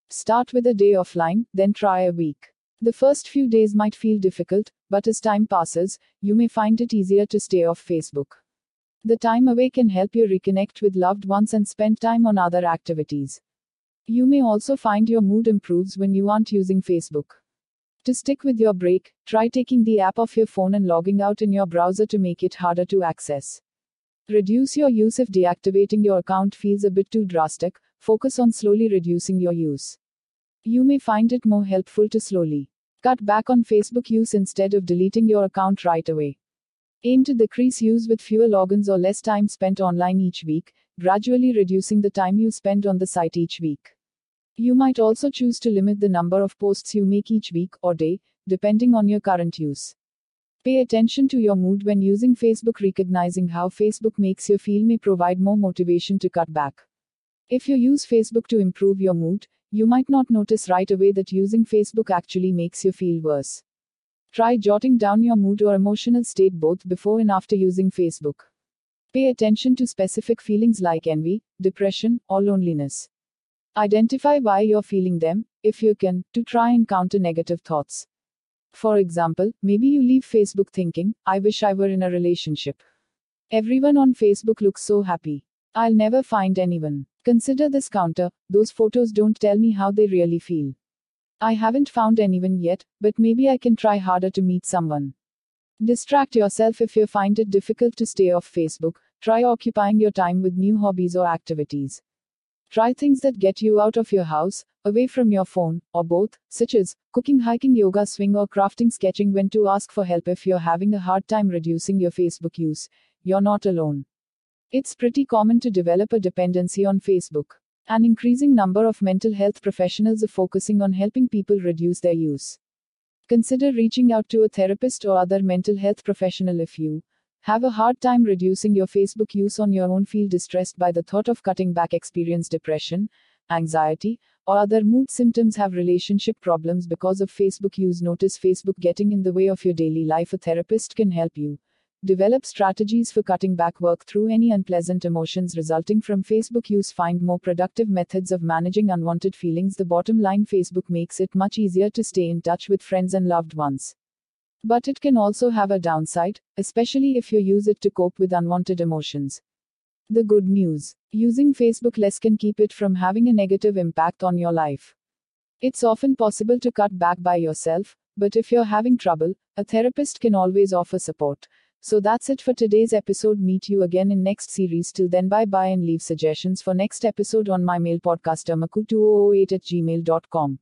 Start 0.09 0.51
with 0.51 0.65
a 0.65 0.73
day 0.73 0.93
offline, 0.93 1.45
then 1.53 1.73
try 1.73 2.01
a 2.01 2.11
week. 2.11 2.47
The 2.81 2.93
first 2.93 3.29
few 3.29 3.47
days 3.47 3.75
might 3.75 3.93
feel 3.93 4.17
difficult, 4.17 4.71
but 4.89 5.07
as 5.07 5.19
time 5.19 5.45
passes, 5.45 5.99
you 6.21 6.33
may 6.33 6.47
find 6.47 6.81
it 6.81 6.91
easier 6.91 7.27
to 7.27 7.39
stay 7.39 7.65
off 7.65 7.85
Facebook. 7.85 8.31
The 9.03 9.17
time 9.17 9.47
away 9.47 9.69
can 9.69 9.89
help 9.89 10.15
you 10.15 10.25
reconnect 10.25 10.81
with 10.81 10.95
loved 10.95 11.25
ones 11.25 11.53
and 11.53 11.67
spend 11.67 12.01
time 12.01 12.25
on 12.25 12.39
other 12.39 12.65
activities. 12.65 13.41
You 14.11 14.25
may 14.25 14.41
also 14.41 14.75
find 14.75 15.07
your 15.07 15.21
mood 15.21 15.47
improves 15.47 15.95
when 15.95 16.15
you 16.15 16.31
aren't 16.31 16.51
using 16.51 16.81
Facebook. 16.81 17.29
To 18.05 18.13
stick 18.15 18.43
with 18.43 18.59
your 18.59 18.73
break, 18.73 19.13
try 19.27 19.47
taking 19.49 19.83
the 19.83 19.99
app 19.99 20.17
off 20.17 20.35
your 20.35 20.47
phone 20.47 20.73
and 20.73 20.87
logging 20.87 21.21
out 21.21 21.43
in 21.43 21.53
your 21.53 21.67
browser 21.67 22.07
to 22.07 22.17
make 22.17 22.41
it 22.41 22.55
harder 22.55 22.85
to 22.85 23.03
access. 23.03 23.61
Reduce 24.27 24.75
your 24.75 24.89
use 24.89 25.19
if 25.19 25.27
deactivating 25.27 26.03
your 26.03 26.17
account 26.17 26.55
feels 26.55 26.85
a 26.85 26.89
bit 26.89 27.11
too 27.11 27.23
drastic, 27.23 27.77
focus 27.99 28.39
on 28.39 28.51
slowly 28.51 28.89
reducing 28.89 29.39
your 29.39 29.53
use. 29.53 29.99
You 30.63 30.83
may 30.83 30.97
find 30.97 31.31
it 31.31 31.45
more 31.45 31.63
helpful 31.63 32.09
to 32.09 32.19
slowly 32.19 32.71
cut 33.03 33.23
back 33.23 33.51
on 33.51 33.63
Facebook 33.63 34.09
use 34.09 34.33
instead 34.33 34.73
of 34.73 34.87
deleting 34.87 35.29
your 35.29 35.43
account 35.43 35.85
right 35.85 36.09
away. 36.09 36.39
Aim 37.03 37.23
to 37.25 37.35
decrease 37.35 37.79
use 37.79 38.07
with 38.07 38.21
fewer 38.21 38.47
logins 38.47 38.89
or 38.89 38.97
less 38.97 39.21
time 39.21 39.47
spent 39.47 39.79
online 39.79 40.19
each 40.19 40.43
week, 40.47 40.73
gradually 40.99 41.53
reducing 41.53 42.01
the 42.01 42.09
time 42.09 42.39
you 42.39 42.49
spend 42.49 42.87
on 42.87 42.97
the 42.97 43.05
site 43.05 43.37
each 43.37 43.59
week. 43.61 43.91
You 44.61 44.75
might 44.75 44.99
also 44.99 45.29
choose 45.29 45.57
to 45.59 45.69
limit 45.69 46.01
the 46.01 46.09
number 46.09 46.41
of 46.41 46.59
posts 46.59 46.93
you 46.93 47.05
make 47.05 47.31
each 47.31 47.53
week 47.53 47.75
or 47.81 47.93
day, 47.93 48.19
depending 48.45 48.93
on 48.93 49.07
your 49.07 49.21
current 49.21 49.57
use. 49.57 49.95
Pay 50.65 50.81
attention 50.81 51.29
to 51.29 51.37
your 51.37 51.55
mood 51.55 51.85
when 51.85 52.01
using 52.01 52.35
Facebook. 52.35 52.81
Recognizing 52.81 53.47
how 53.47 53.69
Facebook 53.69 54.17
makes 54.17 54.49
you 54.49 54.57
feel 54.57 54.83
may 54.83 54.97
provide 54.97 55.39
more 55.39 55.55
motivation 55.55 56.19
to 56.19 56.29
cut 56.29 56.51
back. 56.51 56.73
If 57.49 57.69
you 57.69 57.77
use 57.77 58.05
Facebook 58.05 58.47
to 58.47 58.59
improve 58.59 58.99
your 58.99 59.13
mood, 59.13 59.47
you 59.71 59.85
might 59.85 60.09
not 60.09 60.29
notice 60.29 60.69
right 60.69 60.91
away 60.91 61.13
that 61.13 61.31
using 61.31 61.63
Facebook 61.63 62.09
actually 62.09 62.51
makes 62.51 62.83
you 62.83 62.91
feel 62.91 63.21
worse. 63.21 63.63
Try 64.33 64.57
jotting 64.57 64.97
down 64.97 65.23
your 65.23 65.37
mood 65.37 65.61
or 65.61 65.73
emotional 65.73 66.25
state 66.25 66.59
both 66.59 66.85
before 66.85 67.21
and 67.21 67.31
after 67.31 67.55
using 67.55 67.91
Facebook. 67.91 68.41
Pay 69.13 69.29
attention 69.29 69.77
to 69.77 69.87
specific 69.87 70.41
feelings 70.41 70.81
like 70.81 71.07
envy, 71.07 71.43
depression, 71.61 72.19
or 72.27 72.41
loneliness. 72.41 73.07
Identify 73.77 74.39
why 74.39 74.61
you're 74.61 74.81
feeling 74.81 75.19
them, 75.19 75.45
if 75.63 75.81
you 75.81 75.95
can, 75.95 76.23
to 76.33 76.43
try 76.43 76.71
and 76.71 76.87
counter 76.87 77.19
negative 77.19 77.61
thoughts. 77.61 78.07
For 78.73 78.97
example, 78.97 79.51
maybe 79.61 79.87
you 79.87 80.01
leave 80.01 80.23
Facebook 80.23 80.69
thinking, 80.69 81.13
I 81.25 81.39
wish 81.39 81.63
I 81.63 81.73
were 81.73 81.89
in 81.89 82.03
a 82.03 82.09
relationship. 82.09 82.81
Everyone 83.51 83.97
on 83.97 84.13
Facebook 84.13 84.61
looks 84.61 84.83
so 84.83 85.01
happy. 85.01 85.43
I'll 85.75 85.93
never 85.93 86.23
find 86.23 86.59
anyone. 86.59 87.05
Consider 87.25 87.69
this 87.69 87.89
counter, 87.89 88.29
those 88.49 88.71
photos 88.71 89.11
don't 89.11 89.39
tell 89.39 89.57
me 89.57 89.71
how 89.71 89.91
they 89.91 90.07
really 90.07 90.39
feel. 90.39 90.73
I 91.41 91.53
haven't 91.53 91.89
found 91.89 92.19
anyone 92.19 92.57
yet, 92.57 92.83
but 92.99 93.17
maybe 93.17 93.49
I 93.49 93.57
can 93.57 93.75
try 93.75 93.97
harder 93.97 94.29
to 94.31 94.41
meet 94.41 94.65
someone. 94.65 95.13
Distract 95.83 96.35
yourself 96.35 96.81
if 96.81 96.97
you 96.97 97.07
find 97.07 97.39
it 97.39 97.49
difficult 97.49 97.95
to 97.95 98.05
stay 98.05 98.31
off 98.31 98.51
Facebook. 98.51 98.95
Try 99.21 99.43
occupying 99.43 99.99
your 99.99 100.11
time 100.11 100.41
with 100.41 100.57
new 100.57 100.77
hobbies 100.77 101.15
or 101.15 101.25
activities. 101.25 102.01
Try 102.71 102.93
things 102.93 103.21
that 103.21 103.39
get 103.39 103.63
you 103.63 103.81
out 103.81 103.97
of 103.97 104.11
your 104.11 104.25
house, 104.25 104.63
away 104.85 105.07
from 105.07 105.31
your 105.31 105.45
phone, 105.45 105.81
or 105.91 106.03
both, 106.03 106.37
such 106.49 106.75
as 106.75 106.95
cooking, 107.11 107.39
hiking, 107.39 107.75
yoga, 107.75 108.05
swing, 108.05 108.35
or 108.35 108.47
crafting, 108.47 108.91
sketching. 108.91 109.33
When 109.33 109.49
to 109.49 109.67
ask 109.67 109.91
for 109.91 110.05
help 110.05 110.27
if 110.27 110.45
you're 110.45 110.59
having 110.59 110.93
a 110.93 110.99
hard 110.99 111.27
time 111.27 111.47
reducing 111.47 111.99
your 111.99 112.11
Facebook 112.11 112.59
use, 112.59 112.87
you're 113.23 113.41
not 113.41 113.65
alone. 113.65 114.05
It's 114.71 114.93
pretty 114.93 115.25
common 115.25 115.59
to 115.61 115.71
develop 115.71 116.13
a 116.13 116.19
dependency 116.19 116.85
on 116.85 116.99
Facebook. 116.99 117.53
An 117.87 118.05
increasing 118.05 118.53
number 118.53 118.85
of 118.85 119.01
mental 119.01 119.33
health 119.33 119.63
professionals 119.63 120.23
are 120.23 120.27
focusing 120.27 120.79
on 120.83 120.93
helping 120.93 121.27
people 121.27 121.59
reduce 121.59 121.99
their 122.01 122.13
use. 122.13 122.59
Consider 123.27 123.71
reaching 123.71 124.11
out 124.11 124.29
to 124.29 124.43
a 124.43 124.47
therapist 124.47 125.05
or 125.05 125.17
other 125.17 125.41
mental 125.41 125.75
health 125.75 126.03
professional 126.03 126.59
if 126.59 126.77
you 126.77 127.01
have 127.41 127.63
a 127.63 127.69
hard 127.69 127.99
time 128.01 128.23
reducing 128.23 128.75
your 128.75 128.87
Facebook 128.87 129.33
use 129.33 129.59
on 129.59 129.71
your 129.71 129.89
own, 129.89 130.05
feel 130.05 130.27
distressed 130.27 130.77
by 130.77 130.91
the 130.91 131.03
thought 131.03 131.29
of 131.29 131.41
cutting 131.41 131.73
back, 131.73 131.93
experience 131.93 132.49
depression, 132.49 133.09
anxiety, 133.49 134.19
or 134.45 134.57
other 134.57 134.83
mood 134.83 135.09
symptoms, 135.09 135.55
have 135.55 135.73
relationship 135.73 136.39
problems 136.41 136.85
because 136.85 137.21
of 137.21 137.31
Facebook 137.31 137.77
use. 137.77 138.01
Notice 138.01 138.37
Facebook 138.37 138.77
getting 138.79 139.11
in 139.11 139.23
the 139.23 139.31
way 139.31 139.47
of 139.47 139.63
your 139.63 139.73
daily 139.73 140.05
life. 140.05 140.33
A 140.33 140.37
therapist 140.37 140.95
can 140.95 141.11
help 141.11 141.37
you. 141.37 141.57
Develop 142.05 142.45
strategies 142.45 143.11
for 143.11 143.23
cutting 143.23 143.55
back, 143.55 143.79
work 143.81 144.05
through 144.05 144.31
any 144.31 144.51
unpleasant 144.51 145.05
emotions 145.05 145.57
resulting 145.57 146.01
from 146.01 146.23
Facebook 146.23 146.69
use, 146.69 146.91
find 146.91 147.21
more 147.21 147.39
productive 147.39 147.89
methods 147.89 148.31
of 148.31 148.41
managing 148.41 148.89
unwanted 148.89 149.35
feelings. 149.35 149.75
The 149.75 149.85
bottom 149.85 150.19
line 150.19 150.45
Facebook 150.45 150.89
makes 150.89 151.19
it 151.19 151.35
much 151.35 151.57
easier 151.57 151.89
to 151.89 152.03
stay 152.03 152.29
in 152.29 152.41
touch 152.41 152.69
with 152.69 152.81
friends 152.81 153.13
and 153.13 153.27
loved 153.27 153.53
ones. 153.53 153.95
But 154.63 154.87
it 154.87 154.99
can 154.99 155.15
also 155.15 155.49
have 155.49 155.71
a 155.71 155.79
downside, 155.79 156.41
especially 156.57 157.17
if 157.17 157.31
you 157.31 157.39
use 157.39 157.67
it 157.67 157.79
to 157.81 157.89
cope 157.89 158.19
with 158.19 158.33
unwanted 158.33 158.81
emotions. 158.81 159.41
The 160.09 160.23
good 160.23 160.47
news 160.47 160.95
using 161.11 161.53
Facebook 161.53 161.97
less 161.97 162.19
can 162.19 162.37
keep 162.37 162.59
it 162.59 162.73
from 162.73 162.95
having 162.95 163.27
a 163.27 163.33
negative 163.33 163.77
impact 163.77 164.23
on 164.23 164.37
your 164.37 164.51
life. 164.51 164.95
It's 165.61 165.83
often 165.83 166.15
possible 166.15 166.59
to 166.59 166.71
cut 166.71 166.97
back 166.97 167.21
by 167.21 167.35
yourself, 167.35 167.95
but 168.17 168.35
if 168.35 168.51
you're 168.51 168.65
having 168.65 168.97
trouble, 168.97 169.33
a 169.55 169.63
therapist 169.63 170.19
can 170.19 170.35
always 170.35 170.73
offer 170.73 170.99
support. 170.99 171.47
So 171.81 171.99
that's 171.99 172.29
it 172.29 172.41
for 172.41 172.53
today's 172.53 172.91
episode. 172.91 173.39
Meet 173.39 173.69
you 173.69 173.83
again 173.83 174.11
in 174.11 174.21
next 174.21 174.51
series. 174.51 174.91
Till 174.91 175.07
then, 175.07 175.29
bye 175.29 175.45
bye 175.45 175.67
and 175.67 175.85
leave 175.85 176.01
suggestions 176.01 176.61
for 176.61 176.73
next 176.73 177.05
episode 177.05 177.47
on 177.47 177.63
my 177.63 177.79
mail 177.79 177.99
podcaster 177.99 178.61
maku2008 178.61 179.51
at 179.53 179.61
gmail.com. 179.61 180.59